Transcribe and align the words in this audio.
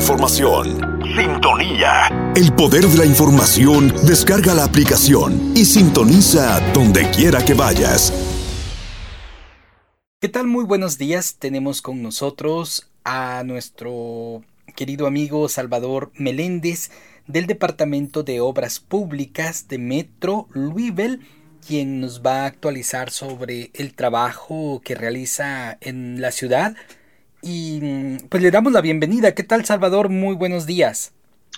información. 0.00 0.98
Sintonía. 1.14 2.32
El 2.34 2.54
poder 2.54 2.86
de 2.86 2.96
la 2.96 3.04
información 3.04 3.92
descarga 4.06 4.54
la 4.54 4.64
aplicación 4.64 5.52
y 5.54 5.66
sintoniza 5.66 6.58
donde 6.72 7.10
quiera 7.10 7.44
que 7.44 7.52
vayas. 7.52 8.10
¿Qué 10.18 10.30
tal? 10.30 10.46
Muy 10.46 10.64
buenos 10.64 10.96
días. 10.96 11.36
Tenemos 11.38 11.82
con 11.82 12.02
nosotros 12.02 12.90
a 13.04 13.42
nuestro 13.44 14.42
querido 14.74 15.06
amigo 15.06 15.50
Salvador 15.50 16.10
Meléndez 16.14 16.90
del 17.26 17.46
Departamento 17.46 18.22
de 18.22 18.40
Obras 18.40 18.80
Públicas 18.80 19.68
de 19.68 19.76
Metro 19.76 20.48
Louisville 20.54 21.20
quien 21.66 22.00
nos 22.00 22.22
va 22.22 22.44
a 22.44 22.46
actualizar 22.46 23.10
sobre 23.10 23.70
el 23.74 23.92
trabajo 23.92 24.80
que 24.82 24.94
realiza 24.94 25.76
en 25.82 26.22
la 26.22 26.32
ciudad. 26.32 26.74
Y 27.42 28.18
pues 28.28 28.42
le 28.42 28.50
damos 28.50 28.72
la 28.72 28.80
bienvenida. 28.80 29.34
¿Qué 29.34 29.42
tal, 29.42 29.64
Salvador? 29.64 30.08
Muy 30.08 30.34
buenos 30.34 30.66
días. 30.66 31.12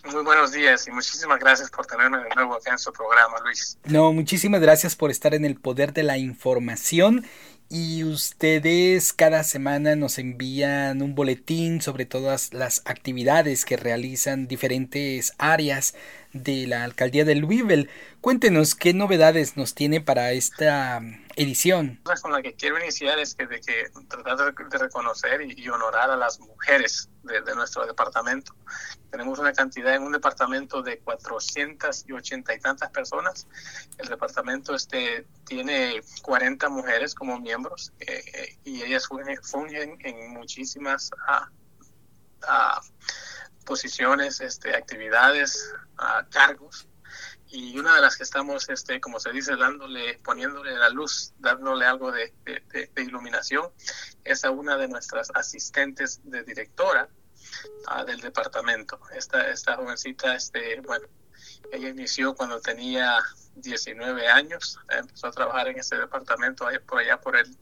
Muy 0.04 0.24
buenos 0.24 0.50
días 0.50 0.86
y 0.88 0.90
muchísimas 0.90 1.38
gracias 1.38 1.70
por 1.70 1.86
tenerme 1.86 2.18
de 2.18 2.28
nuevo 2.34 2.54
acá 2.54 2.72
en 2.72 2.78
su 2.78 2.92
programa, 2.92 3.38
Luis. 3.44 3.78
No, 3.84 4.12
muchísimas 4.12 4.60
gracias 4.60 4.96
por 4.96 5.10
estar 5.10 5.32
en 5.32 5.44
el 5.44 5.54
poder 5.54 5.92
de 5.92 6.02
la 6.02 6.18
información 6.18 7.24
y 7.68 8.02
ustedes 8.04 9.12
cada 9.12 9.44
semana 9.44 9.94
nos 9.94 10.18
envían 10.18 11.02
un 11.02 11.14
boletín 11.14 11.80
sobre 11.80 12.04
todas 12.04 12.52
las 12.52 12.82
actividades 12.84 13.64
que 13.64 13.76
realizan 13.76 14.48
diferentes 14.48 15.34
áreas 15.38 15.94
de 16.32 16.66
la 16.66 16.84
alcaldía 16.84 17.24
de 17.24 17.34
Louisville. 17.34 17.88
Cuéntenos 18.20 18.74
qué 18.74 18.94
novedades 18.94 19.56
nos 19.56 19.74
tiene 19.74 20.00
para 20.00 20.32
esta 20.32 21.00
edición. 21.36 22.00
Con 22.20 22.32
la 22.32 22.42
que 22.42 22.54
quiero 22.54 22.78
iniciar 22.78 23.18
es 23.18 23.34
que, 23.34 23.46
de 23.46 23.60
que 23.60 23.90
tratar 24.08 24.54
de 24.54 24.78
reconocer 24.78 25.42
y, 25.42 25.68
honorar 25.68 26.10
a 26.10 26.16
las 26.16 26.40
mujeres 26.40 27.08
de, 27.22 27.54
nuestro 27.54 27.86
departamento. 27.86 28.54
Tenemos 29.10 29.38
una 29.38 29.52
cantidad 29.52 29.94
en 29.94 30.02
un 30.02 30.12
departamento 30.12 30.82
de 30.82 30.98
480 30.98 32.54
y 32.54 32.60
tantas 32.60 32.90
personas. 32.90 33.46
El 33.98 34.08
departamento 34.08 34.74
este, 34.74 35.26
tiene 35.46 36.02
40 36.22 36.68
mujeres 36.68 37.14
como 37.14 37.38
miembros 37.38 37.92
eh, 38.00 38.56
y 38.64 38.82
ellas 38.82 39.06
fungen, 39.06 39.98
en 40.00 40.30
muchísimas 40.32 41.10
ah, 41.26 41.48
ah, 42.46 42.80
posiciones, 43.62 44.40
este, 44.40 44.74
actividades, 44.76 45.72
ah, 45.98 46.26
cargos 46.30 46.88
y 47.52 47.78
una 47.78 47.94
de 47.94 48.00
las 48.00 48.16
que 48.16 48.22
estamos, 48.22 48.68
este, 48.70 48.98
como 49.00 49.20
se 49.20 49.30
dice, 49.30 49.56
dándole, 49.56 50.18
poniéndole 50.24 50.74
la 50.74 50.88
luz, 50.88 51.34
dándole 51.38 51.84
algo 51.84 52.10
de, 52.10 52.32
iluminación, 52.96 53.70
es 54.24 54.44
a 54.44 54.50
una 54.50 54.78
de 54.78 54.88
nuestras 54.88 55.30
asistentes 55.34 56.20
de 56.24 56.42
directora 56.44 57.10
ah, 57.88 58.04
del 58.04 58.20
departamento. 58.20 58.98
Esta, 59.14 59.50
esta 59.50 59.76
jovencita, 59.76 60.34
este, 60.34 60.80
bueno, 60.80 61.06
ella 61.72 61.90
inició 61.90 62.34
cuando 62.34 62.58
tenía 62.60 63.18
19 63.56 64.28
años, 64.28 64.78
empezó 64.88 65.26
a 65.26 65.32
trabajar 65.32 65.68
en 65.68 65.78
este 65.78 65.98
departamento 65.98 66.66
por 66.86 67.00
allá 67.00 67.20
por 67.20 67.36
el, 67.36 67.54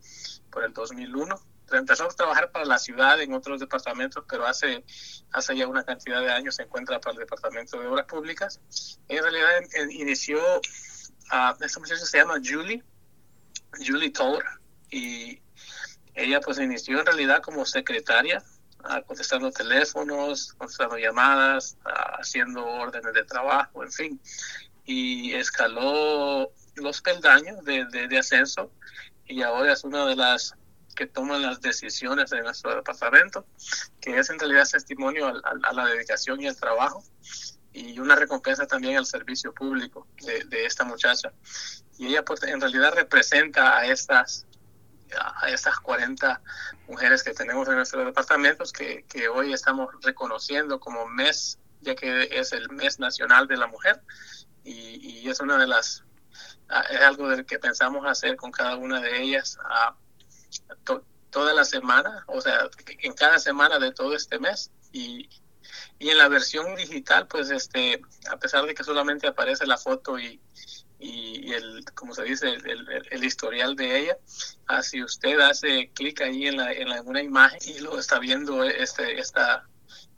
por 0.50 0.62
el 0.62 0.72
2001 0.72 1.49
empezó 1.78 2.04
a 2.04 2.08
trabajar 2.08 2.50
para 2.50 2.64
la 2.64 2.78
ciudad 2.78 3.20
en 3.20 3.32
otros 3.32 3.60
departamentos, 3.60 4.24
pero 4.28 4.46
hace, 4.46 4.84
hace 5.32 5.56
ya 5.56 5.66
una 5.66 5.84
cantidad 5.84 6.20
de 6.20 6.30
años 6.30 6.56
se 6.56 6.62
encuentra 6.62 7.00
para 7.00 7.14
el 7.14 7.20
Departamento 7.20 7.78
de 7.78 7.86
Obras 7.86 8.06
Públicas. 8.06 8.60
En 9.08 9.22
realidad 9.22 9.48
inició, 9.91 10.41
a 11.30 11.56
esta 11.60 11.80
muchacha 11.80 12.04
se 12.04 12.18
llama 12.18 12.41
Julie, 12.44 12.82
Julie 13.86 14.10
Tour, 14.10 14.44
y 14.91 15.41
ella 16.14 16.41
pues 16.41 16.58
inició 16.58 17.00
en 17.00 17.06
realidad 17.06 17.42
como 17.42 17.64
secretaria, 17.64 18.42
contestando 19.06 19.50
teléfonos, 19.50 20.54
contestando 20.54 20.96
llamadas, 20.96 21.76
haciendo 22.19 22.66
órdenes 22.66 23.12
de 23.12 23.25
trabajo, 23.25 23.84
en 23.84 23.92
fin, 23.92 24.20
y 24.84 25.34
escaló 25.34 26.50
los 26.76 27.02
peldaños 27.02 27.62
de, 27.64 27.84
de 27.84 28.19
ascenso 28.19 28.72
y 29.31 29.42
ahora 29.42 29.72
es 29.72 29.84
una 29.84 30.06
de 30.06 30.16
las 30.16 30.54
que 30.94 31.06
toman 31.06 31.42
las 31.42 31.60
decisiones 31.60 32.30
de 32.30 32.42
nuestro 32.42 32.74
departamento, 32.74 33.46
que 34.00 34.18
es 34.18 34.30
en 34.30 34.38
realidad 34.38 34.68
testimonio 34.70 35.28
a, 35.28 35.72
la 35.72 35.86
dedicación 35.86 36.40
y 36.40 36.46
el 36.46 36.56
trabajo 36.56 37.02
y 37.72 37.98
una 38.00 38.16
recompensa 38.16 38.66
también 38.66 38.96
al 38.96 39.06
servicio 39.06 39.54
público 39.54 40.06
de, 40.22 40.64
esta 40.64 40.84
muchacha. 40.84 41.32
Y 41.98 42.08
ella 42.08 42.24
pues, 42.24 42.42
en 42.42 42.60
realidad 42.60 42.94
representa 42.94 43.78
a 43.78 43.86
estas 43.86 44.46
a 45.18 45.48
estas 45.48 45.78
40 45.80 46.40
mujeres 46.88 47.22
que 47.22 47.32
tenemos 47.32 47.68
en 47.68 47.76
nuestros 47.76 48.04
departamentos 48.04 48.72
que, 48.72 49.04
hoy 49.34 49.52
estamos 49.52 49.88
reconociendo 50.02 50.78
como 50.78 51.06
mes, 51.06 51.58
ya 51.80 51.94
que 51.94 52.28
es 52.30 52.52
el 52.52 52.70
mes 52.70 52.98
nacional 52.98 53.48
de 53.48 53.56
la 53.56 53.66
mujer 53.66 54.00
y, 54.64 55.28
es 55.28 55.40
una 55.40 55.58
de 55.58 55.66
las 55.66 56.04
es 56.90 57.00
algo 57.00 57.28
del 57.28 57.44
que 57.44 57.58
pensamos 57.58 58.06
hacer 58.06 58.36
con 58.36 58.50
cada 58.52 58.76
una 58.76 59.00
de 59.00 59.22
ellas 59.22 59.58
toda 61.31 61.55
la 61.55 61.65
semana, 61.65 62.25
o 62.27 62.41
sea, 62.41 62.69
en 62.87 63.12
cada 63.15 63.38
semana 63.38 63.78
de 63.78 63.93
todo 63.93 64.15
este 64.15 64.38
mes. 64.38 64.71
Y, 64.93 65.28
y 65.99 66.11
en 66.11 66.19
la 66.19 66.28
versión 66.28 66.75
digital, 66.77 67.27
pues, 67.28 67.50
este, 67.50 68.00
a 68.28 68.38
pesar 68.38 68.66
de 68.66 68.75
que 68.75 68.84
solamente 68.84 69.28
aparece 69.28 69.66
la 69.66 69.78
foto 69.78 70.19
y, 70.19 70.41
y 70.99 71.53
el, 71.53 71.84
como 71.94 72.15
se 72.15 72.25
dice, 72.25 72.49
el, 72.49 73.06
el, 73.11 73.25
historial 73.25 73.75
de 73.75 74.00
ella, 74.00 74.19
ah, 74.66 74.83
si 74.83 75.03
usted 75.03 75.41
hace 75.41 75.91
clic 75.94 76.21
ahí 76.21 76.47
en, 76.47 76.59
la, 76.59 76.72
en 76.72 76.88
alguna 76.88 77.22
imagen 77.22 77.59
y 77.65 77.78
lo 77.81 77.99
está 77.99 78.19
viendo 78.19 78.65
este, 78.65 79.19
esta, 79.19 79.67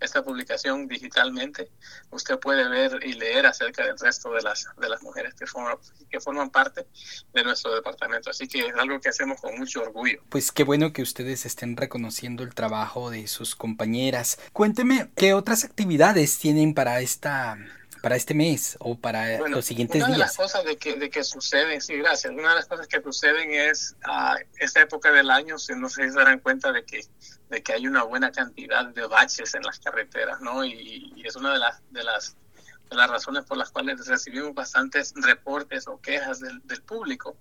esta 0.01 0.23
publicación 0.23 0.89
digitalmente, 0.89 1.71
usted 2.11 2.39
puede 2.39 2.69
ver 2.69 3.01
y 3.05 3.15
leer 3.15 3.47
acerca 3.47 3.85
del 3.87 3.99
resto 3.99 4.33
de 4.33 4.43
las, 4.43 4.67
de 4.81 4.89
las 4.89 5.03
mujeres 5.03 5.35
que 5.35 5.47
forman, 5.47 5.77
que 6.11 6.21
forman 6.21 6.51
parte 6.51 6.87
de 7.33 7.45
nuestro 7.45 7.75
departamento. 7.75 8.31
Así 8.31 8.49
que 8.49 8.67
es 8.67 8.75
algo 8.75 9.01
que 9.01 9.09
hacemos 9.09 9.41
con 9.41 9.59
mucho 9.59 9.83
orgullo. 9.83 10.23
Pues 10.29 10.53
qué 10.53 10.65
bueno 10.65 10.93
que 10.93 11.03
ustedes 11.03 11.47
estén 11.47 11.77
reconociendo 11.77 12.43
el 12.43 12.55
trabajo 12.55 13.11
de 13.11 13.27
sus 13.27 13.55
compañeras. 13.55 14.39
Cuénteme, 14.53 15.11
¿qué 15.17 15.35
otras 15.35 15.65
actividades 15.65 16.39
tienen 16.39 16.75
para 16.75 17.01
esta 17.01 17.57
para 18.03 18.17
este 18.17 18.35
mes 18.35 18.77
o 18.81 18.97
para 18.97 19.39
los 19.49 19.65
siguientes 19.65 19.95
días? 19.95 20.09
Una 20.09 20.17
de 20.17 20.21
las 20.25 20.37
cosas 20.37 20.65
de 20.65 20.77
que, 20.77 20.97
de 20.97 21.09
que 21.09 21.23
suceden, 21.23 21.81
sí, 21.81 21.97
gracias. 21.97 22.33
Una 22.33 22.51
de 22.51 22.57
las 22.57 22.67
cosas 22.67 22.89
que 22.89 23.01
suceden 23.01 23.55
es 23.55 23.97
a 24.05 24.37
esta 24.59 24.81
época 24.81 25.13
del 25.13 25.31
año, 25.31 25.57
si 25.59 25.75
no 25.75 25.89
se 25.89 26.11
darán 26.11 26.41
cuenta 26.41 26.73
de 26.73 26.85
que, 26.85 27.07
de 27.49 27.63
que 27.63 27.73
hay 27.73 27.87
una 27.87 28.03
buena 28.03 28.33
cantidad 28.33 28.87
de 28.87 29.07
baches 29.07 29.55
en 29.55 29.63
las 29.63 29.79
carreteras, 29.79 30.41
¿no? 30.41 30.65
Y, 30.65 31.13
y 31.15 31.27
es 31.27 31.37
una 31.37 31.53
de 31.53 31.61
las, 31.61 31.81
de 31.91 32.03
las 32.03 32.37
las 32.95 33.11
razones 33.11 33.45
por 33.45 33.57
las 33.57 33.71
cuales 33.71 34.07
recibimos 34.07 34.55
bastantes 34.55 35.13
reportes 35.17 35.87
o 35.89 36.01
quejas 36.01 36.41
del, 36.41 36.61
público 36.83 37.37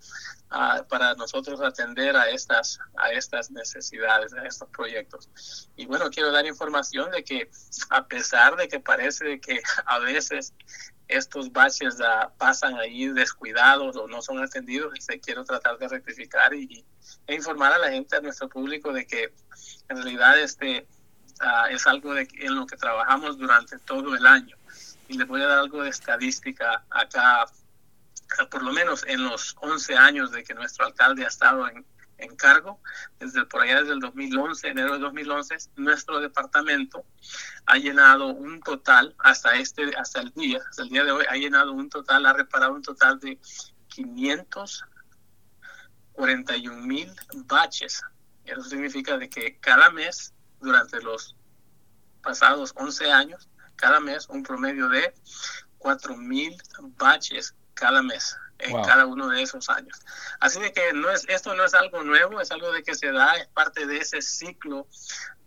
uh, 0.51 0.85
para 0.88 1.13
nosotros 1.16 1.62
atender 1.62 2.16
a 2.16 2.29
estas, 2.29 2.79
a 2.97 3.12
estas 3.12 3.51
necesidades, 3.51 4.34
a 4.34 4.45
estos 4.45 4.69
proyectos. 4.69 5.69
Y 5.75 5.85
bueno, 5.85 6.09
quiero 6.09 6.31
dar 6.31 6.45
información 6.45 7.11
de 7.11 7.23
que 7.23 7.50
a 7.90 8.07
pesar 8.07 8.56
de 8.56 8.67
que 8.67 8.79
parece 8.79 9.40
que 9.40 9.61
a 9.85 10.00
veces 10.00 10.53
estos 11.07 11.51
baches 11.51 11.97
pasan 12.38 12.75
ahí 12.75 13.07
descuidados 13.09 13.97
o 13.97 14.07
no 14.07 14.22
son 14.22 14.41
atendidos, 14.41 14.94
este, 14.97 15.19
quiero 15.19 15.44
tratar 15.44 15.78
de 15.78 15.88
rectificar 15.88 16.53
y, 16.53 16.85
e 17.28 17.35
informar 17.35 17.73
a 17.73 17.78
la 17.78 17.91
gente, 17.91 18.16
a 18.16 18.22
nuestro 18.22 18.47
público, 18.47 18.94
de 18.94 19.06
que 19.06 19.34
en 19.90 19.97
realidad 19.97 20.40
este, 20.40 20.88
uh, 21.41 21.67
es 21.69 21.85
algo 21.85 22.13
de, 22.13 22.28
en 22.40 22.56
lo 22.56 22.66
que 22.66 22.78
trabajamos 22.78 23.38
durante 23.38 23.78
todo 23.79 24.16
el 24.16 24.25
año 24.25 24.60
y 25.11 25.17
les 25.17 25.27
voy 25.27 25.41
a 25.41 25.47
dar 25.47 25.59
algo 25.59 25.83
de 25.83 25.89
estadística 25.89 26.85
acá, 26.89 27.45
por 28.49 28.63
lo 28.63 28.72
menos 28.72 29.03
en 29.05 29.25
los 29.25 29.57
11 29.59 29.97
años 29.97 30.31
de 30.31 30.45
que 30.45 30.53
nuestro 30.53 30.85
alcalde 30.85 31.25
ha 31.25 31.27
estado 31.27 31.67
en, 31.67 31.85
en 32.17 32.34
cargo, 32.37 32.79
desde 33.19 33.46
por 33.46 33.61
allá 33.61 33.81
desde 33.81 33.91
el 33.91 33.99
2011, 33.99 34.69
enero 34.69 34.93
de 34.93 34.99
2011, 34.99 35.58
nuestro 35.75 36.22
departamento 36.22 37.03
ha 37.66 37.78
llenado 37.78 38.28
un 38.28 38.61
total, 38.61 39.13
hasta 39.19 39.55
este, 39.55 39.93
hasta 39.97 40.22
el 40.22 40.31
día, 40.31 40.61
hasta 40.69 40.84
el 40.84 40.90
día 40.90 41.03
de 41.03 41.11
hoy, 41.11 41.25
ha 41.29 41.35
llenado 41.35 41.73
un 41.73 41.90
total, 41.90 42.25
ha 42.25 42.31
reparado 42.31 42.73
un 42.73 42.81
total 42.81 43.19
de 43.19 43.37
541 43.87 46.87
mil 46.87 47.11
baches. 47.47 48.02
Eso 48.46 48.63
significa 48.63 49.17
de 49.17 49.29
que 49.29 49.59
cada 49.59 49.90
mes, 49.90 50.34
durante 50.61 51.02
los 51.02 51.35
pasados 52.22 52.72
11 52.78 53.11
años, 53.11 53.49
cada 53.81 53.99
mes 53.99 54.29
un 54.29 54.43
promedio 54.43 54.87
de 54.87 55.13
4.000 55.79 56.61
baches 56.97 57.55
cada 57.73 58.01
mes 58.01 58.37
en 58.59 58.79
cada 58.83 59.07
uno 59.07 59.28
de 59.28 59.41
esos 59.41 59.69
años. 59.69 59.97
Así 60.39 60.59
de 60.59 60.72
que 60.72 60.93
no 60.93 61.09
es, 61.09 61.25
esto 61.28 61.55
no 61.55 61.66
es 61.66 61.73
algo 61.73 62.03
nuevo, 62.03 62.39
es 62.39 62.51
algo 62.51 62.72
de 62.72 62.83
que 62.83 62.93
se 62.93 63.11
da, 63.11 63.33
es 63.33 63.47
parte 63.47 63.87
de 63.87 63.97
ese 63.97 64.22
ciclo 64.22 64.87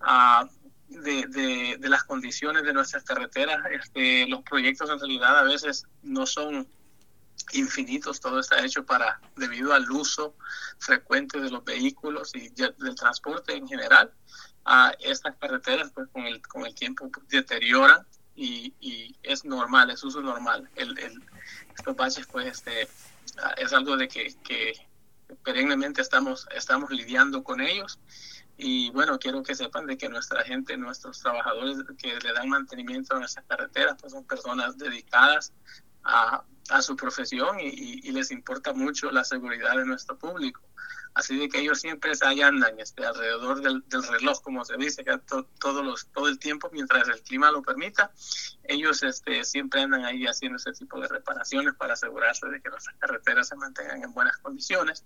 uh, 0.00 0.48
de, 0.88 1.26
de, 1.28 1.76
de, 1.78 1.88
las 1.88 2.02
condiciones 2.02 2.64
de 2.64 2.72
nuestras 2.72 3.04
carreteras. 3.04 3.64
Este, 3.70 4.26
los 4.26 4.42
proyectos 4.42 4.90
en 4.90 4.98
realidad 4.98 5.38
a 5.38 5.44
veces 5.44 5.86
no 6.02 6.26
son 6.26 6.66
infinitos, 7.52 8.20
todo 8.20 8.40
está 8.40 8.64
hecho 8.64 8.84
para, 8.84 9.20
debido 9.36 9.72
al 9.72 9.88
uso 9.90 10.34
frecuente 10.78 11.40
de 11.40 11.50
los 11.50 11.64
vehículos 11.64 12.34
y 12.34 12.48
del 12.48 12.94
transporte 12.96 13.54
en 13.54 13.68
general, 13.68 14.12
a 14.64 14.92
estas 14.98 15.36
carreteras 15.36 15.92
pues 15.94 16.08
con 16.10 16.24
el, 16.26 16.40
con 16.42 16.66
el 16.66 16.74
tiempo 16.74 17.10
deterioran 17.28 18.04
y, 18.36 18.74
y 18.80 19.16
es 19.22 19.44
normal, 19.44 19.90
es 19.90 20.02
uso 20.02 20.20
normal. 20.20 20.68
El, 20.74 20.98
el, 20.98 21.22
estos 21.76 21.96
baches 21.96 22.26
pues 22.26 22.46
este, 22.46 22.88
es 23.56 23.72
algo 23.72 23.96
de 23.96 24.08
que, 24.08 24.34
que 24.44 24.72
perennemente 25.42 26.00
estamos, 26.00 26.46
estamos 26.54 26.90
lidiando 26.90 27.42
con 27.42 27.60
ellos 27.60 27.98
y 28.56 28.90
bueno, 28.90 29.18
quiero 29.18 29.42
que 29.42 29.54
sepan 29.54 29.86
de 29.86 29.96
que 29.96 30.08
nuestra 30.08 30.44
gente, 30.44 30.76
nuestros 30.76 31.20
trabajadores 31.20 31.78
que 31.98 32.18
le 32.20 32.32
dan 32.32 32.48
mantenimiento 32.48 33.16
a 33.16 33.18
nuestras 33.18 33.44
carreteras, 33.46 33.96
pues 34.00 34.12
son 34.12 34.24
personas 34.24 34.78
dedicadas 34.78 35.52
a, 36.04 36.44
a 36.70 36.82
su 36.82 36.96
profesión 36.96 37.58
y, 37.60 38.12
les 38.12 38.30
importa 38.30 38.72
mucho 38.72 39.10
la 39.10 39.24
seguridad 39.24 39.76
de 39.76 39.84
nuestro 39.84 40.16
público. 40.16 40.60
Así 41.14 41.38
de 41.38 41.48
que 41.48 41.60
ellos 41.60 41.80
siempre 41.80 42.12
ahí 42.22 42.42
andan 42.42 42.78
este, 42.80 43.06
alrededor 43.06 43.60
del, 43.60 43.84
reloj, 44.10 44.42
como 44.42 44.64
se 44.64 44.76
dice, 44.76 45.04
que 45.04 45.16
todo 45.18 46.28
el 46.28 46.38
tiempo, 46.40 46.68
mientras 46.72 47.08
el 47.08 47.22
clima 47.22 47.52
lo 47.52 47.62
permita, 47.62 48.12
ellos 48.64 49.02
este, 49.04 49.44
siempre 49.44 49.82
andan 49.82 50.04
ahí 50.04 50.26
haciendo 50.26 50.56
ese 50.56 50.72
tipo 50.72 50.98
de 51.00 51.06
reparaciones 51.06 51.74
para 51.74 51.92
asegurarse 51.92 52.48
de 52.48 52.60
que 52.60 52.68
nuestras 52.68 52.96
carreteras 52.96 53.48
se 53.48 53.54
mantengan 53.54 54.02
en 54.02 54.12
buenas 54.12 54.36
condiciones. 54.38 55.04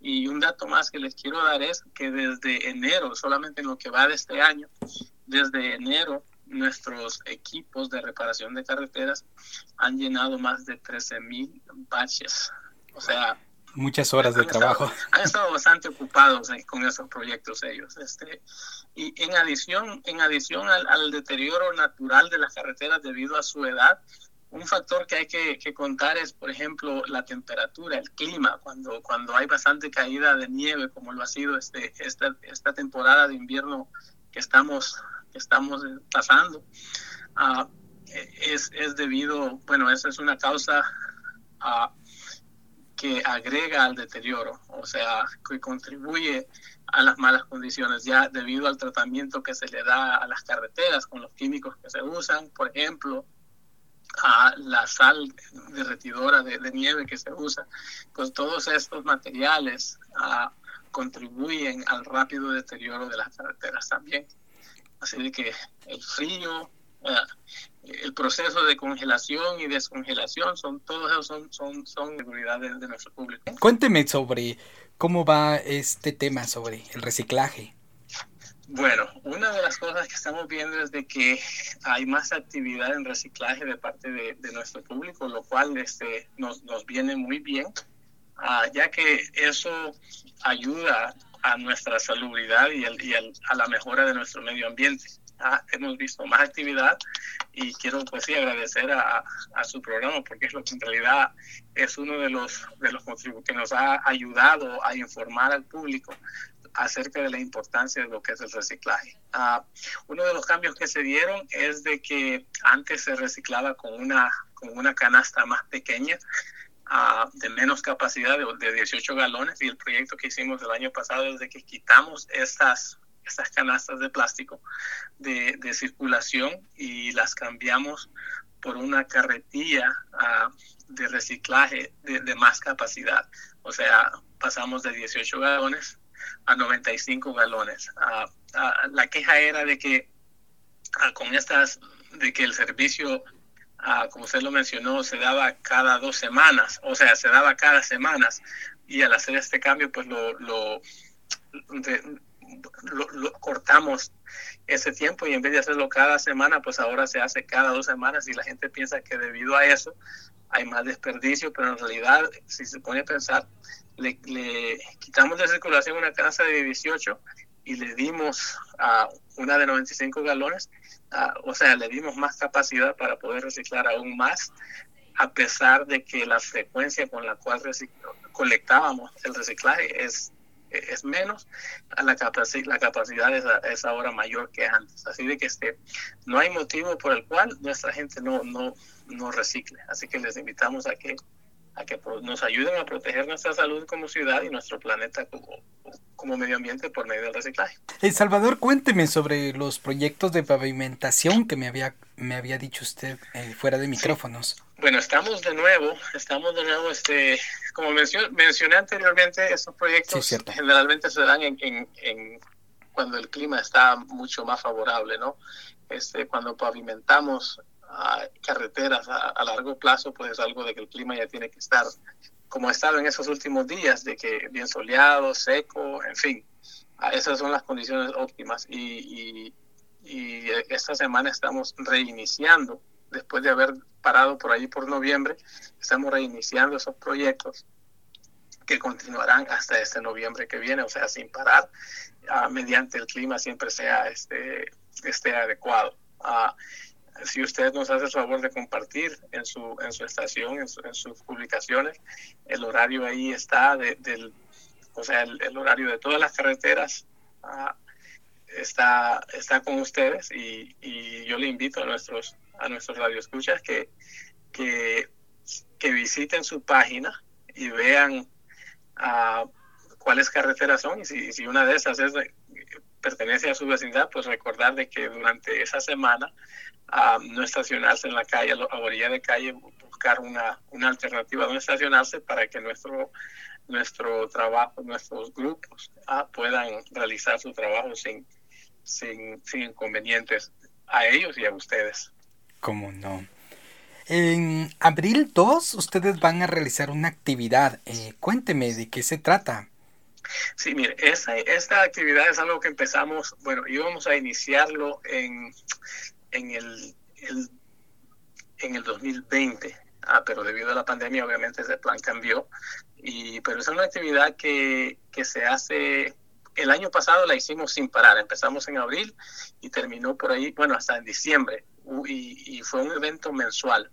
Y 0.00 0.26
un 0.26 0.40
dato 0.40 0.66
más 0.66 0.90
que 0.90 0.98
les 0.98 1.14
quiero 1.14 1.42
dar 1.44 1.62
es 1.62 1.84
que 1.94 2.10
desde 2.10 2.68
enero, 2.68 3.14
solamente 3.14 3.60
en 3.60 3.68
lo 3.68 3.78
que 3.78 3.90
va 3.90 4.08
de 4.08 4.14
este 4.14 4.40
año, 4.42 4.68
desde 5.26 5.74
enero 5.74 6.24
nuestros 6.46 7.20
equipos 7.26 7.90
de 7.90 8.00
reparación 8.00 8.54
de 8.54 8.64
carreteras 8.64 9.24
han 9.76 9.98
llenado 9.98 10.38
más 10.38 10.66
de 10.66 10.76
13 10.76 11.20
mil 11.20 11.62
baches. 11.88 12.50
O 12.94 13.00
sea, 13.00 13.38
muchas 13.74 14.12
horas 14.14 14.34
de 14.34 14.44
trabajo. 14.44 14.90
han 15.10 15.20
estado 15.22 15.52
bastante 15.52 15.88
ocupados 15.88 16.50
con 16.66 16.84
esos 16.84 17.08
proyectos 17.08 17.62
ellos. 17.62 17.96
Este, 17.96 18.42
y 18.94 19.14
en 19.22 19.34
adición, 19.36 20.02
en 20.04 20.20
adición 20.20 20.68
al, 20.68 21.10
deterioro 21.10 21.72
natural 21.72 22.30
de 22.30 22.38
las 22.38 22.54
carreteras 22.54 23.02
debido 23.02 23.36
a 23.36 23.42
su 23.42 23.64
edad, 23.64 24.00
un 24.50 24.66
factor 24.66 25.06
que 25.06 25.16
hay 25.16 25.26
que, 25.26 25.74
contar 25.74 26.16
es, 26.16 26.32
por 26.32 26.50
ejemplo, 26.50 27.02
la 27.06 27.24
temperatura, 27.24 27.98
el 27.98 28.10
clima. 28.12 28.58
Cuando, 28.62 29.02
cuando 29.02 29.34
hay 29.36 29.46
bastante 29.46 29.90
caída 29.90 30.36
de 30.36 30.48
nieve, 30.48 30.90
como 30.90 31.12
lo 31.12 31.22
ha 31.22 31.26
sido 31.26 31.58
este, 31.58 31.92
esta, 31.98 32.36
esta 32.42 32.72
temporada 32.72 33.26
de 33.26 33.34
invierno 33.34 33.88
que 34.30 34.38
estamos 34.38 35.02
estamos 35.34 35.82
pasando, 36.12 36.64
ah, 37.36 37.68
es, 38.06 38.70
es, 38.72 38.96
debido, 38.96 39.58
bueno, 39.66 39.90
esa 39.90 40.08
es 40.08 40.18
una 40.18 40.38
causa 40.38 40.84
uh, 41.60 42.03
que 42.96 43.22
agrega 43.24 43.84
al 43.84 43.94
deterioro, 43.94 44.60
o 44.68 44.86
sea, 44.86 45.24
que 45.48 45.60
contribuye 45.60 46.46
a 46.86 47.02
las 47.02 47.18
malas 47.18 47.44
condiciones 47.44 48.04
ya 48.04 48.28
debido 48.28 48.68
al 48.68 48.76
tratamiento 48.76 49.42
que 49.42 49.54
se 49.54 49.66
le 49.66 49.82
da 49.82 50.16
a 50.16 50.26
las 50.26 50.42
carreteras 50.44 51.06
con 51.06 51.22
los 51.22 51.32
químicos 51.32 51.76
que 51.78 51.90
se 51.90 52.02
usan, 52.02 52.50
por 52.50 52.70
ejemplo, 52.74 53.26
a 54.22 54.54
la 54.58 54.86
sal 54.86 55.34
derretidora 55.70 56.42
de, 56.42 56.58
nieve 56.70 57.06
que 57.06 57.16
se 57.16 57.32
usa, 57.32 57.66
pues 58.12 58.32
todos 58.32 58.68
estos 58.68 59.04
materiales 59.04 59.98
uh, 60.12 60.50
contribuyen 60.90 61.82
al 61.88 62.04
rápido 62.04 62.50
deterioro 62.50 63.08
de 63.08 63.16
las 63.16 63.36
carreteras 63.36 63.88
también. 63.88 64.26
Así 65.00 65.30
que 65.32 65.52
el 65.86 66.02
frío, 66.02 66.70
el 67.86 68.14
proceso 68.14 68.64
de 68.64 68.76
congelación 68.76 69.60
y 69.60 69.66
descongelación, 69.66 70.56
son 70.56 70.80
todos 70.80 71.10
esos 71.10 71.26
son, 71.26 71.52
son, 71.52 71.86
son 71.86 72.16
seguridades 72.16 72.80
de 72.80 72.88
nuestro 72.88 73.12
público. 73.12 73.44
Cuénteme 73.60 74.06
sobre 74.06 74.58
cómo 74.98 75.24
va 75.24 75.56
este 75.56 76.12
tema 76.12 76.44
sobre 76.44 76.82
el 76.94 77.02
reciclaje. 77.02 77.74
Bueno, 78.68 79.06
una 79.24 79.52
de 79.52 79.60
las 79.60 79.76
cosas 79.76 80.08
que 80.08 80.14
estamos 80.14 80.48
viendo 80.48 80.80
es 80.80 80.90
de 80.90 81.06
que 81.06 81.38
hay 81.84 82.06
más 82.06 82.32
actividad 82.32 82.94
en 82.94 83.04
reciclaje 83.04 83.64
de 83.64 83.76
parte 83.76 84.10
de, 84.10 84.52
nuestro 84.52 84.82
público, 84.82 85.28
lo 85.28 85.42
cual 85.42 85.76
este, 85.76 86.28
nos, 86.38 86.62
nos 86.64 86.86
viene 86.86 87.14
muy 87.14 87.40
bien, 87.40 87.66
ah, 88.36 88.64
ya 88.72 88.90
que 88.90 89.22
eso 89.34 89.92
ayuda 90.42 91.14
a 91.42 91.58
nuestra 91.58 91.98
salubridad 91.98 92.70
y, 92.70 92.84
a 93.14 93.54
la 93.54 93.66
mejora 93.68 94.06
de 94.06 94.14
nuestro 94.14 94.40
medio 94.40 94.66
ambiente. 94.66 95.04
Ah, 95.46 95.62
hemos 95.72 95.98
visto 95.98 96.24
más 96.24 96.40
actividad 96.40 96.96
y 97.52 97.74
quiero 97.74 98.02
pues 98.06 98.24
sí 98.24 98.34
agradecer 98.34 98.90
a, 98.90 99.22
su 99.62 99.82
programa 99.82 100.24
porque 100.24 100.46
es 100.46 100.54
lo 100.54 100.64
que 100.64 100.72
en 100.72 100.80
realidad 100.80 101.32
es 101.74 101.98
uno 101.98 102.18
de 102.18 102.30
los 102.30 102.66
de 102.78 102.90
los 102.90 103.04
que 103.44 103.52
nos 103.52 103.70
ha 103.72 104.00
ayudado 104.08 104.82
a 104.82 104.96
informar 104.96 105.52
al 105.52 105.64
público 105.64 106.14
acerca 106.72 107.20
de 107.20 107.28
la 107.28 107.38
importancia 107.38 108.02
de 108.02 108.08
lo 108.08 108.22
que 108.22 108.32
es 108.32 108.40
el 108.40 108.50
reciclaje. 108.50 109.18
Ah, 109.34 109.62
uno 110.06 110.24
de 110.24 110.32
los 110.32 110.46
cambios 110.46 110.74
que 110.76 110.86
se 110.86 111.02
dieron 111.02 111.46
es 111.50 111.84
de 111.84 112.00
que 112.00 112.46
antes 112.62 113.04
se 113.04 113.14
reciclaba 113.14 113.74
con 113.74 113.92
una 113.92 114.30
con 114.54 114.78
una 114.78 114.94
canasta 114.94 115.44
más 115.44 115.62
pequeña 115.64 116.18
de 117.34 117.48
menos 117.50 117.82
capacidad 117.82 118.38
de, 118.38 118.72
18 118.72 119.14
galones 119.14 119.60
y 119.60 119.68
el 119.68 119.76
proyecto 119.76 120.16
que 120.16 120.28
hicimos 120.28 120.62
el 120.62 120.70
año 120.70 120.90
pasado 120.90 121.24
es 121.26 121.38
de 121.38 121.48
que 121.48 121.62
quitamos 121.62 122.28
estas, 122.32 122.98
estas 123.24 123.50
canastas 123.50 123.98
de 124.00 124.10
plástico 124.10 124.60
de, 125.18 125.58
circulación 125.74 126.68
y 126.76 127.12
las 127.12 127.34
cambiamos 127.34 128.10
por 128.60 128.76
una 128.76 129.04
carretilla 129.04 129.92
de 130.88 131.08
reciclaje 131.08 131.92
de, 132.02 132.34
más 132.34 132.60
capacidad. 132.60 133.28
O 133.62 133.72
sea, 133.72 134.12
pasamos 134.38 134.82
de 134.82 134.92
18 134.92 135.40
galones 135.40 135.98
a 136.46 136.56
95 136.56 137.34
galones. 137.34 137.90
la 138.90 139.06
queja 139.08 139.38
era 139.38 139.64
de 139.64 139.78
que 139.78 140.10
con 141.14 141.34
estas, 141.34 141.80
de 142.12 142.32
que 142.32 142.44
el 142.44 142.54
servicio 142.54 143.24
Ah, 143.86 144.08
como 144.10 144.24
usted 144.24 144.40
lo 144.40 144.50
mencionó, 144.50 145.04
se 145.04 145.18
daba 145.18 145.56
cada 145.56 145.98
dos 145.98 146.16
semanas, 146.16 146.80
o 146.84 146.94
sea, 146.94 147.14
se 147.16 147.28
daba 147.28 147.54
cada 147.54 147.82
semanas. 147.82 148.40
Y 148.86 149.02
al 149.02 149.12
hacer 149.12 149.36
este 149.36 149.60
cambio, 149.60 149.92
pues 149.92 150.06
lo, 150.06 150.32
lo, 150.38 150.80
lo, 153.14 153.32
cortamos 153.34 154.12
ese 154.66 154.92
tiempo 154.92 155.26
y 155.26 155.34
en 155.34 155.42
vez 155.42 155.52
de 155.52 155.58
hacerlo 155.58 155.88
cada 155.88 156.18
semana, 156.18 156.60
pues 156.60 156.80
ahora 156.80 157.06
se 157.06 157.20
hace 157.20 157.44
cada 157.44 157.70
dos 157.70 157.86
semanas 157.86 158.28
y 158.28 158.32
la 158.32 158.42
gente 158.42 158.68
piensa 158.68 159.00
que 159.00 159.18
debido 159.18 159.56
a 159.56 159.64
eso 159.64 159.94
hay 160.50 160.64
más 160.64 160.84
desperdicio, 160.84 161.52
pero 161.52 161.70
en 161.70 161.78
realidad, 161.78 162.30
si 162.46 162.64
se 162.64 162.80
pone 162.80 163.00
a 163.00 163.04
pensar, 163.04 163.46
le, 163.96 164.18
quitamos 164.98 165.38
de 165.38 165.48
circulación 165.48 165.96
una 165.96 166.12
casa 166.12 166.44
de 166.44 166.62
18 166.62 167.20
y 167.64 167.76
le 167.76 167.94
dimos 167.94 168.56
a 168.78 169.08
una 169.36 169.58
de 169.58 169.66
95 169.66 170.22
galones 170.22 170.70
o 171.44 171.54
sea, 171.54 171.76
le 171.76 171.88
dimos 171.88 172.16
más 172.16 172.36
capacidad 172.36 172.96
para 172.96 173.18
poder 173.18 173.44
reciclar 173.44 173.86
aún 173.86 174.16
más, 174.16 174.52
a 175.16 175.32
pesar 175.32 175.86
de 175.86 176.04
que 176.04 176.26
la 176.26 176.40
frecuencia 176.40 177.06
con 177.06 177.24
la 177.24 177.36
cual 177.36 177.62
colectábamos 178.32 179.12
el 179.24 179.34
reciclaje 179.34 180.04
es, 180.04 180.32
es 180.78 181.04
menos, 181.04 181.46
la, 182.02 182.16
capaci 182.16 182.64
la 182.64 182.78
capacidad 182.78 183.34
es, 183.34 183.44
es, 183.70 183.84
ahora 183.84 184.10
mayor 184.12 184.50
que 184.50 184.66
antes. 184.66 185.06
Así 185.06 185.26
de 185.26 185.36
que 185.36 185.46
este, 185.46 185.78
no 186.26 186.38
hay 186.38 186.50
motivo 186.50 186.96
por 186.98 187.12
el 187.12 187.26
cual 187.26 187.56
nuestra 187.60 187.92
gente 187.92 188.20
no, 188.20 188.42
no, 188.44 188.74
no 189.06 189.30
recicle. 189.30 189.78
Así 189.88 190.08
que 190.08 190.18
les 190.18 190.36
invitamos 190.36 190.86
a 190.86 190.94
que 190.94 191.16
a 191.76 191.84
que 191.84 192.00
nos 192.22 192.42
ayuden 192.42 192.76
a 192.78 192.84
proteger 192.84 193.26
nuestra 193.26 193.52
salud 193.52 193.86
como 193.86 194.08
ciudad 194.08 194.42
y 194.42 194.48
nuestro 194.48 194.78
planeta 194.78 195.24
como, 195.26 195.62
como 196.16 196.36
medio 196.36 196.56
ambiente 196.56 196.90
por 196.90 197.06
medio 197.06 197.22
del 197.22 197.34
reciclaje. 197.34 197.78
El 198.00 198.12
Salvador, 198.12 198.58
cuénteme 198.58 199.06
sobre 199.06 199.52
los 199.52 199.78
proyectos 199.78 200.32
de 200.32 200.42
pavimentación 200.42 201.46
que 201.46 201.56
me 201.56 201.66
había, 201.66 201.94
me 202.16 202.36
había 202.36 202.58
dicho 202.58 202.84
usted 202.84 203.18
eh, 203.34 203.54
fuera 203.54 203.78
de 203.78 203.88
micrófonos. 203.88 204.56
Bueno, 204.78 204.98
estamos 204.98 205.42
de 205.42 205.54
nuevo, 205.54 205.94
estamos 206.14 206.54
de 206.54 206.64
nuevo, 206.64 206.90
este, 206.90 207.38
como 207.74 207.90
mencioné 207.90 208.76
anteriormente, 208.76 209.52
estos 209.52 209.74
proyectos 209.74 210.28
generalmente 210.52 211.10
se 211.10 211.22
dan 211.22 211.42
en, 211.42 211.58
en, 211.60 212.40
cuando 212.92 213.18
el 213.18 213.28
clima 213.28 213.60
está 213.60 213.96
mucho 213.96 214.44
más 214.44 214.60
favorable, 214.60 215.18
¿no? 215.18 215.36
Este, 215.88 216.26
cuando 216.26 216.56
pavimentamos 216.56 217.60
carreteras 218.44 219.08
a, 219.08 219.44
largo 219.44 219.78
plazo, 219.78 220.12
pues 220.12 220.32
es 220.32 220.40
algo 220.40 220.64
de 220.64 220.74
que 220.74 220.80
el 220.80 220.88
clima 220.88 221.16
ya 221.16 221.26
tiene 221.26 221.50
que 221.50 221.58
estar 221.58 221.84
como 222.48 222.68
ha 222.68 222.72
estado 222.72 222.98
en 222.98 223.06
esos 223.06 223.26
últimos 223.26 223.66
días, 223.66 224.04
de 224.04 224.16
que 224.16 224.48
bien 224.50 224.68
soleado, 224.68 225.34
seco, 225.34 226.04
en 226.04 226.14
fin, 226.14 226.46
esas 227.12 227.40
son 227.40 227.50
las 227.50 227.64
condiciones 227.64 228.12
óptimas. 228.14 228.66
Y, 228.68 229.52
y, 230.04 230.50
esta 230.68 230.94
semana 230.94 231.30
estamos 231.30 231.74
reiniciando, 231.78 232.80
después 233.10 233.42
de 233.42 233.50
haber 233.50 233.74
parado 234.02 234.36
por 234.38 234.52
ahí 234.52 234.66
por 234.66 234.86
noviembre, 234.86 235.36
estamos 235.80 236.12
reiniciando 236.12 236.76
esos 236.76 236.94
proyectos 236.96 237.64
que 238.66 238.78
continuarán 238.78 239.46
hasta 239.50 239.80
este 239.80 240.00
noviembre 240.00 240.46
que 240.46 240.58
viene, 240.58 240.82
o 240.82 240.88
sea, 240.88 241.08
sin 241.08 241.30
parar, 241.30 241.70
mediante 242.50 242.98
el 242.98 243.06
clima 243.06 243.38
siempre 243.38 243.70
sea 243.70 244.08
este, 244.08 244.66
esté 245.04 245.34
adecuado. 245.34 245.96
Si 247.22 247.42
usted 247.42 247.72
nos 247.72 247.90
hace 247.90 248.06
el 248.06 248.10
favor 248.10 248.40
de 248.40 248.50
compartir 248.50 249.16
en 249.32 249.46
su, 249.46 249.76
en 249.80 249.92
su 249.92 250.04
estación, 250.04 250.58
en, 250.58 250.68
sus 250.68 251.22
publicaciones, 251.22 252.00
el 252.46 252.64
horario 252.64 253.06
ahí 253.06 253.32
está, 253.32 253.76
del, 253.76 254.32
o 254.94 255.04
sea, 255.04 255.22
el, 255.22 255.56
horario 255.56 255.88
de 255.88 255.98
todas 255.98 256.20
las 256.20 256.32
carreteras 256.32 257.06
ah, 257.42 257.76
está, 258.48 259.24
está 259.32 259.60
con 259.60 259.78
ustedes 259.78 260.30
y, 260.32 260.74
y, 260.80 261.24
yo 261.24 261.38
le 261.38 261.46
invito 261.46 261.82
a 261.82 261.86
nuestros, 261.86 262.36
a 262.58 262.68
nuestros 262.68 262.98
radioescuchas 262.98 263.62
que, 263.62 263.88
que, 264.52 265.08
que 265.78 265.92
visiten 265.92 266.44
su 266.44 266.62
página 266.62 267.22
y 267.54 267.68
vean 267.70 268.28
uh, 268.98 269.48
cuáles 269.98 270.30
carreteras 270.30 270.80
son 270.80 271.00
y 271.00 271.04
si, 271.04 271.32
si 271.32 271.46
una 271.46 271.64
de 271.64 271.76
esas 271.76 271.98
es 271.98 272.12
pertenece 273.04 273.50
a 273.50 273.54
su 273.54 273.66
vecindad, 273.66 274.08
pues 274.10 274.24
recordar 274.24 274.74
de 274.74 274.88
que 274.88 275.08
durante 275.10 275.60
esa 275.62 275.78
semana 275.78 276.32
no 277.20 277.42
estacionarse 277.42 278.08
en 278.08 278.14
la 278.14 278.24
calle, 278.24 278.52
a 278.52 278.78
orilla 278.78 279.10
de 279.10 279.20
calle, 279.20 279.52
buscar 279.82 280.20
una, 280.20 280.58
una 280.70 280.88
alternativa 280.88 281.44
donde 281.44 281.58
estacionarse 281.58 282.20
para 282.20 282.46
que 282.46 282.60
nuestro, 282.60 283.10
nuestro 283.68 284.28
trabajo, 284.28 284.82
nuestros 284.82 285.34
grupos 285.34 285.92
ah, 286.06 286.26
puedan 286.32 286.68
realizar 286.92 287.38
su 287.38 287.52
trabajo 287.52 287.94
sin, 287.94 288.26
sin, 288.82 289.42
sin 289.44 289.62
inconvenientes 289.62 290.52
a 290.86 291.06
ellos 291.06 291.36
y 291.36 291.44
a 291.44 291.54
ustedes. 291.54 292.10
¿Cómo 292.60 292.90
no? 292.92 293.26
En 294.06 294.70
abril 294.80 295.30
2 295.32 295.74
ustedes 295.74 296.20
van 296.20 296.42
a 296.42 296.46
realizar 296.46 296.90
una 296.90 297.08
actividad. 297.08 297.80
Eh, 297.86 298.14
cuénteme 298.20 298.72
de 298.74 298.88
qué 298.88 299.02
se 299.02 299.18
trata. 299.18 299.68
Sí, 300.56 300.74
mire, 300.74 300.96
esa, 300.98 301.36
esta 301.36 301.82
actividad 301.82 302.28
es 302.28 302.38
algo 302.38 302.60
que 302.60 302.68
empezamos, 302.68 303.34
bueno, 303.40 303.66
íbamos 303.66 304.06
a 304.06 304.16
iniciarlo 304.16 305.00
en, 305.04 305.54
en 306.30 306.50
el, 306.50 306.94
en 308.58 308.74
el 308.74 308.82
2020, 308.82 309.76
ah, 310.02 310.22
pero 310.24 310.42
debido 310.42 310.72
a 310.72 310.74
la 310.74 310.84
pandemia 310.84 311.24
obviamente 311.24 311.62
ese 311.62 311.76
plan 311.76 311.98
cambió, 311.98 312.48
y, 312.96 313.40
pero 313.42 313.60
es 313.60 313.68
una 313.68 313.84
actividad 313.84 314.36
que, 314.36 314.98
que 315.12 315.24
se 315.24 315.44
hace 315.44 316.14
el 316.54 316.70
año 316.70 316.90
pasado 316.90 317.26
la 317.26 317.34
hicimos 317.34 317.72
sin 317.72 317.88
parar. 317.88 318.18
Empezamos 318.18 318.68
en 318.68 318.78
abril 318.78 319.14
y 319.60 319.70
terminó 319.70 320.16
por 320.16 320.32
ahí, 320.32 320.52
bueno, 320.52 320.74
hasta 320.74 320.96
en 320.96 321.04
diciembre. 321.04 321.64
Y, 322.06 322.62
fue 322.62 322.82
un 322.82 322.92
evento 322.92 323.32
mensual. 323.32 323.90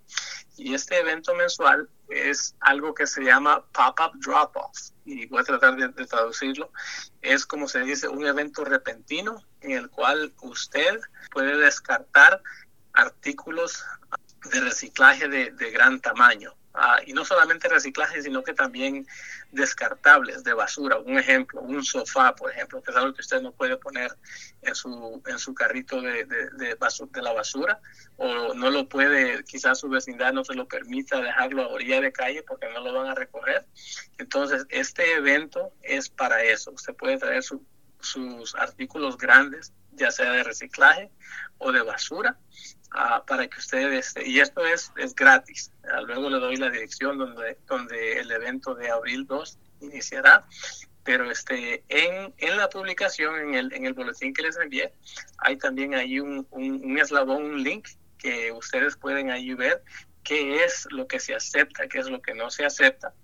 Y 0.56 0.74
este 0.74 0.98
evento 0.98 1.34
mensual 1.34 1.88
es 2.08 2.54
algo 2.60 2.94
que 2.94 3.06
se 3.06 3.22
llama 3.22 3.64
Pop-Up 3.72 4.18
Drop-Off. 4.20 4.90
Y 5.04 5.26
voy 5.26 5.40
a 5.40 5.44
tratar 5.44 5.76
de, 5.76 6.06
traducirlo. 6.06 6.70
Es 7.20 7.46
como 7.46 7.68
se 7.68 7.80
dice, 7.80 8.08
un 8.08 8.26
evento 8.26 8.64
repentino 8.64 9.42
en 9.60 9.72
el 9.72 9.90
cual 9.90 10.32
usted 10.42 11.00
puede 11.30 11.56
descartar 11.56 12.42
artículos 12.92 13.84
de 14.50 14.60
reciclaje 14.60 15.28
de, 15.28 15.50
de 15.52 15.70
gran 15.70 16.00
tamaño. 16.00 16.54
Ah, 16.74 17.00
y 17.06 17.12
no 17.12 17.24
solamente 17.24 17.68
reciclaje, 17.68 18.22
sino 18.22 18.42
que 18.42 18.54
también 18.54 19.06
descartables 19.50 20.42
de 20.42 20.54
basura. 20.54 20.98
Un 21.00 21.18
ejemplo, 21.18 21.60
un 21.60 21.84
sofá, 21.84 22.34
por 22.34 22.50
ejemplo, 22.50 22.82
que 22.82 22.90
es 22.90 22.96
algo 22.96 23.12
que 23.12 23.20
usted 23.20 23.42
no 23.42 23.52
puede 23.52 23.76
poner 23.76 24.16
en 24.62 24.74
su, 24.74 25.22
en 25.26 25.38
su 25.38 25.54
carrito 25.54 26.00
de, 26.00 26.24
de, 26.24 26.48
de, 26.50 26.76
de 26.76 27.22
la 27.22 27.32
basura, 27.34 27.78
o 28.16 28.54
no 28.54 28.70
lo 28.70 28.88
puede, 28.88 29.44
quizás 29.44 29.80
su 29.80 29.90
vecindad 29.90 30.32
no 30.32 30.44
se 30.44 30.54
lo 30.54 30.66
permita 30.66 31.20
dejarlo 31.20 31.62
a 31.62 31.68
orilla 31.68 32.00
de 32.00 32.10
calle 32.10 32.42
porque 32.42 32.68
no 32.72 32.80
lo 32.80 32.94
van 32.94 33.08
a 33.08 33.14
recoger. 33.14 33.66
Entonces, 34.16 34.64
este 34.70 35.16
evento 35.16 35.74
es 35.82 36.08
para 36.08 36.42
eso. 36.42 36.70
Usted 36.70 36.94
puede 36.94 37.18
traer 37.18 37.42
sus 37.42 38.54
artículos 38.54 39.18
grandes, 39.18 39.74
ya 39.92 40.10
sea 40.10 40.32
de 40.32 40.42
reciclaje 40.42 41.10
o 41.58 41.70
de 41.70 41.82
basura, 41.82 42.38
Ah, 42.94 43.24
para 43.26 43.46
que 43.48 43.58
ustedes, 43.58 44.14
y 44.22 44.40
esto 44.40 44.66
es, 44.66 44.92
es 44.96 45.14
gratis, 45.14 45.72
ah, 45.90 46.02
luego 46.02 46.28
le 46.28 46.38
doy 46.38 46.56
la 46.56 46.68
dirección 46.68 47.16
donde, 47.16 47.56
donde 47.66 48.20
el 48.20 48.30
evento 48.30 48.74
de 48.74 48.90
abril 48.90 49.26
2 49.26 49.58
iniciará, 49.80 50.44
pero 51.02 51.30
este, 51.30 51.84
en, 51.88 52.34
en 52.36 52.56
la 52.58 52.68
publicación, 52.68 53.34
en 53.36 53.54
el, 53.54 53.72
en 53.72 53.86
el 53.86 53.94
boletín 53.94 54.34
que 54.34 54.42
les 54.42 54.58
envié, 54.58 54.92
hay 55.38 55.56
también 55.56 55.94
ahí 55.94 56.20
un, 56.20 56.46
un, 56.50 56.84
un 56.84 56.98
eslabón, 56.98 57.44
un 57.44 57.62
link 57.62 57.88
que 58.18 58.52
ustedes 58.52 58.94
pueden 58.96 59.30
ahí 59.30 59.54
ver 59.54 59.82
qué 60.22 60.62
es 60.62 60.86
lo 60.90 61.06
que 61.06 61.18
se 61.18 61.34
acepta, 61.34 61.88
qué 61.88 61.98
es 61.98 62.08
lo 62.08 62.20
que 62.20 62.34
no 62.34 62.50
se 62.50 62.66
acepta. 62.66 63.14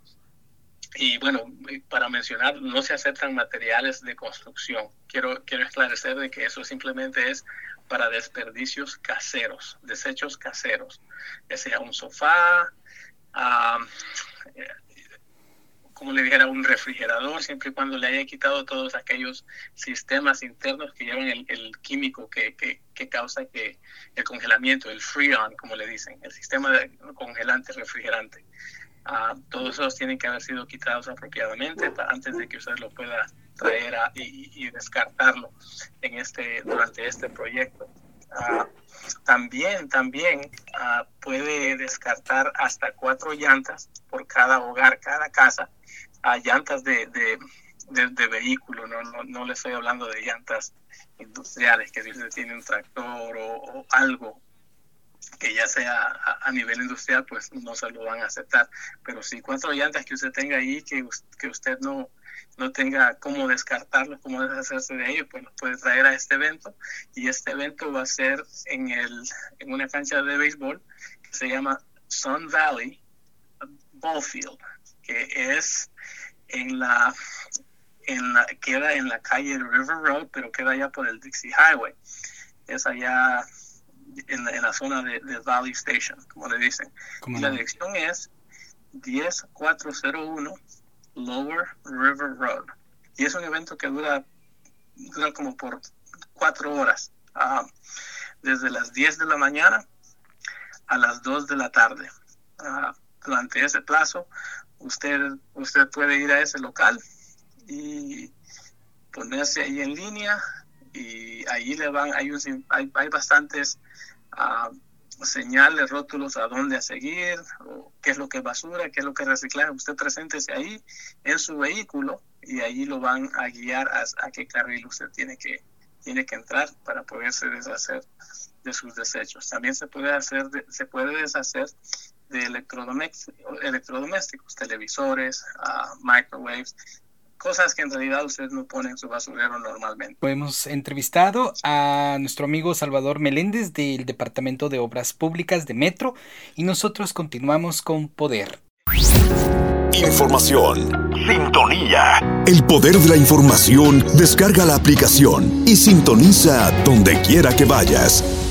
Y 0.95 1.19
bueno, 1.19 1.45
para 1.91 2.09
mencionar, 2.09 2.61
no 2.63 2.81
se 2.81 2.95
aceptan 2.95 3.35
materiales 3.35 4.01
de 4.01 4.17
construcción. 4.17 4.89
Quiero, 5.07 5.45
quiero 5.45 5.65
esclarecer 5.65 6.17
de 6.17 6.31
que 6.31 6.47
eso 6.47 6.65
simplemente 6.65 7.31
es 7.31 7.45
para 7.89 8.09
desperdicios 8.09 8.97
caseros, 8.99 9.79
desechos 9.83 10.37
caseros, 10.37 11.01
ya 11.49 11.57
sea 11.57 11.81
un 11.81 11.93
sofá, 11.93 12.71
como 15.99 16.13
le 16.13 16.23
dijera, 16.23 16.47
un 16.47 16.63
refrigerador, 16.63 17.43
siempre 17.43 17.71
y 17.71 17.73
cuando 17.73 17.99
le 17.99 18.07
haya 18.07 18.25
quitado 18.25 18.65
todos 18.65 18.95
aquellos 18.95 19.45
sistemas 19.75 20.45
internos 20.45 20.93
que 20.93 21.07
llevan 21.07 21.27
el, 21.49 21.73
químico 21.83 22.31
que, 22.31 22.55
que, 22.55 23.09
causa 23.09 23.47
que 23.47 23.79
el 24.15 24.25
congelamiento, 24.25 24.91
el 24.91 25.01
freon, 25.01 25.57
como 25.57 25.75
le 25.75 25.89
dicen, 25.89 26.19
el 26.23 26.31
sistema 26.31 26.71
de 26.71 26.97
congelante 27.15 27.73
refrigerante. 27.73 28.45
todos 29.51 29.75
esos 29.75 29.97
tienen 29.97 30.19
que 30.19 30.29
haber 30.29 30.43
sido 30.43 30.67
quitados 30.69 31.09
apropiadamente 31.09 31.93
antes 32.09 32.37
de 32.37 32.49
que 32.49 32.59
usted 32.59 32.79
lo 32.79 32.91
pueda 32.91 33.27
traer 33.59 33.95
y, 34.15 34.71
descartarlo 34.71 35.51
en 36.01 36.19
este, 36.19 36.63
durante 36.63 37.07
este 37.07 37.29
proyecto. 37.29 37.87
Ah, 38.31 38.67
también, 39.25 39.89
también 39.89 40.51
ah, 40.79 41.07
puede 41.21 41.77
descartar 41.77 42.53
hasta 42.57 42.93
cuatro 42.93 43.33
llantas 43.33 43.91
por 44.09 44.27
cada 44.27 44.61
hogar, 44.61 45.01
cada 45.01 45.29
casa, 45.31 45.71
a 46.23 46.37
llantas 46.39 46.85
de, 46.85 47.07
de, 47.07 47.39
de, 48.09 48.27
vehículo, 48.29 48.87
no, 48.87 49.03
no, 49.03 49.25
no, 49.25 49.45
le 49.45 49.55
estoy 49.55 49.73
hablando 49.73 50.07
de 50.07 50.21
llantas 50.21 50.75
industriales, 51.19 51.91
que 51.91 52.03
si 52.03 52.11
usted 52.11 52.29
tiene 52.29 52.55
un 52.55 52.63
tractor 52.63 53.37
o, 53.39 53.87
algo 53.91 54.41
que 55.39 55.55
ya 55.55 55.67
sea 55.67 56.39
a, 56.43 56.53
nivel 56.53 56.81
industrial, 56.81 57.25
pues 57.25 57.53
no 57.53 57.75
se 57.75 57.91
lo 57.91 58.05
van 58.05 58.21
a 58.21 58.27
aceptar. 58.27 58.69
Pero 59.05 59.23
si 59.23 59.41
cuatro 59.41 59.73
llantas 59.73 60.05
que 60.05 60.15
usted 60.15 60.33
tenga 60.33 60.57
ahí, 60.57 60.83
que, 60.83 61.07
que 61.39 61.49
usted 61.49 61.79
no, 61.81 62.11
no 62.57 62.73
tenga 62.73 63.15
cómo 63.15 63.47
descartarlos, 63.47 64.21
cómo 64.21 64.43
deshacerse 64.43 64.95
de 64.95 65.11
ellos, 65.11 65.29
pues 65.31 65.45
los 65.45 65.53
puede 65.55 65.77
traer 65.77 66.07
a 66.07 66.15
este 66.15 66.35
evento. 66.35 66.75
Y 67.15 67.29
este 67.29 67.53
evento 67.53 67.93
va 67.93 68.03
a 68.03 68.07
ser 68.07 68.45
en, 68.67 68.91
el, 68.91 69.23
en 69.59 69.73
una 69.73 69.89
cancha 69.89 70.23
de 70.23 70.37
béisbol 70.37 70.83
que 71.23 71.33
se 71.33 71.49
llama 71.49 71.81
Sun 72.09 72.49
Valley 72.49 73.01
Ballfield, 73.93 74.59
que 75.03 75.57
es 75.57 75.91
en 76.49 76.79
la, 76.79 77.15
en 78.07 78.33
la, 78.33 78.47
queda 78.61 78.95
en 78.95 79.09
la 79.09 79.21
calle 79.21 79.59
River 79.59 79.99
Road, 80.03 80.29
pero 80.33 80.51
queda 80.51 80.73
allá 80.73 80.91
por 80.91 81.09
el 81.09 81.21
Dixie 81.21 81.53
Highway. 81.53 81.95
Es 82.67 82.87
allá 82.87 83.45
en 84.29 84.45
la, 84.45 84.51
en 84.53 84.63
la 84.63 84.73
zona 84.73 85.03
de, 85.03 85.21
de, 85.21 85.39
Valley 85.41 85.73
Station, 85.73 86.19
como 86.29 86.49
le 86.49 86.59
dicen. 86.59 86.93
Y 87.27 87.39
la 87.39 87.51
dirección 87.51 87.95
es 87.97 88.31
10401 88.93 90.55
Lower 91.15 91.67
River 91.85 92.37
Road. 92.37 92.65
Y 93.17 93.25
es 93.25 93.35
un 93.35 93.45
evento 93.45 93.77
que 93.77 93.89
dura, 93.89 94.25
dura 94.95 95.33
como 95.33 95.57
por 95.57 95.81
cuatro 96.33 96.75
horas, 96.75 97.13
uh, 97.35 97.67
desde 98.43 98.71
las 98.71 98.93
10 98.93 99.19
de 99.19 99.27
la 99.27 99.37
mañana 99.37 99.85
a 100.87 100.99
las 100.99 101.23
2 101.23 101.47
de 101.49 101.57
la 101.57 101.71
tarde. 101.71 102.09
Uh, 102.61 102.93
durante 103.25 103.65
ese 103.65 103.83
plazo, 103.83 104.27
usted, 104.79 105.21
usted 105.55 105.89
puede 105.91 106.17
ir 106.17 106.31
a 106.33 106.41
ese 106.41 106.59
local 106.59 106.99
y 107.67 108.33
ponerse 109.13 109.63
ahí 109.63 109.81
en 109.83 109.95
línea 109.95 110.43
y 110.93 111.47
ahí 111.49 111.75
le 111.75 111.89
van, 111.89 112.13
hay, 112.15 112.31
hay, 112.69 112.91
hay 112.95 113.09
bastantes 113.09 113.79
uh, 114.37 114.75
señales, 115.25 115.91
rótulos 115.91 116.37
a 116.37 116.47
dónde 116.49 116.77
a 116.77 116.81
seguir, 116.81 117.39
o 117.67 117.93
qué 118.03 118.11
es 118.11 118.19
lo 118.19 118.29
que 118.29 118.39
es 118.39 118.45
basura, 118.45 118.91
qué 118.91 119.01
es 119.01 119.05
lo 119.05 119.15
que 119.15 119.25
es 119.25 119.29
reciclaje. 119.29 119.71
Usted 119.71 119.97
preséntese 119.97 120.53
ahí 120.53 120.83
en 121.25 121.39
su 121.39 121.59
vehículo 121.59 122.23
y 122.43 122.61
ahí 122.61 122.85
lo 122.85 123.01
van 123.01 123.31
a 123.35 123.49
guiar 123.49 123.89
a, 123.89 124.31
qué 124.31 124.47
carril 124.47 124.87
usted 124.87 125.11
tiene 125.11 125.37
que, 125.37 125.63
tiene 126.03 126.25
que 126.25 126.37
entrar 126.37 126.69
para 126.85 127.03
poderse 127.03 127.49
deshacer 127.49 128.05
de 128.65 128.73
sus 128.73 128.95
desechos. 128.95 129.49
También 129.49 129.75
se 129.75 129.87
puede 129.87 130.13
hacer, 130.13 130.49
se 130.69 130.87
puede 130.87 131.21
deshacer 131.21 131.67
de 132.29 132.45
electrodomésticos, 132.45 133.59
electrodomésticos 133.63 134.55
televisores, 134.55 135.45
uh, 135.57 135.97
microwaves, 136.05 136.77
cosas 137.39 137.75
que 137.75 137.83
en 137.83 137.91
realidad 137.91 138.25
usted 138.25 138.51
no 138.51 138.67
pone 138.67 138.91
en 138.91 138.99
su 138.99 139.09
basurero 139.09 139.59
normalmente. 139.59 140.17
Hemos 140.21 140.67
entrevistado 140.67 141.55
a 141.63 142.17
nuestro 142.21 142.45
amigo 142.45 142.75
Salvador 142.75 143.21
Meléndez 143.21 143.73
del 143.73 144.05
Departamento 144.05 144.69
de 144.69 144.79
Obras 144.79 145.13
Públicas 145.13 145.67
de 145.67 145.75
Metro 145.75 146.15
y 146.57 146.65
nosotros 146.65 147.13
continuamos 147.13 147.83
con 147.83 148.09
Poder. 148.09 148.61
Información. 149.93 151.11
Sintonía. 151.27 152.45
El 152.47 152.65
poder 152.65 152.97
de 152.97 153.09
la 153.09 153.17
información 153.17 154.05
descarga 154.17 154.65
la 154.65 154.77
aplicación 154.77 155.65
y 155.67 155.77
sintoniza 155.77 156.71
donde 156.85 157.21
quiera 157.23 157.55
que 157.55 157.65
vayas. 157.65 158.48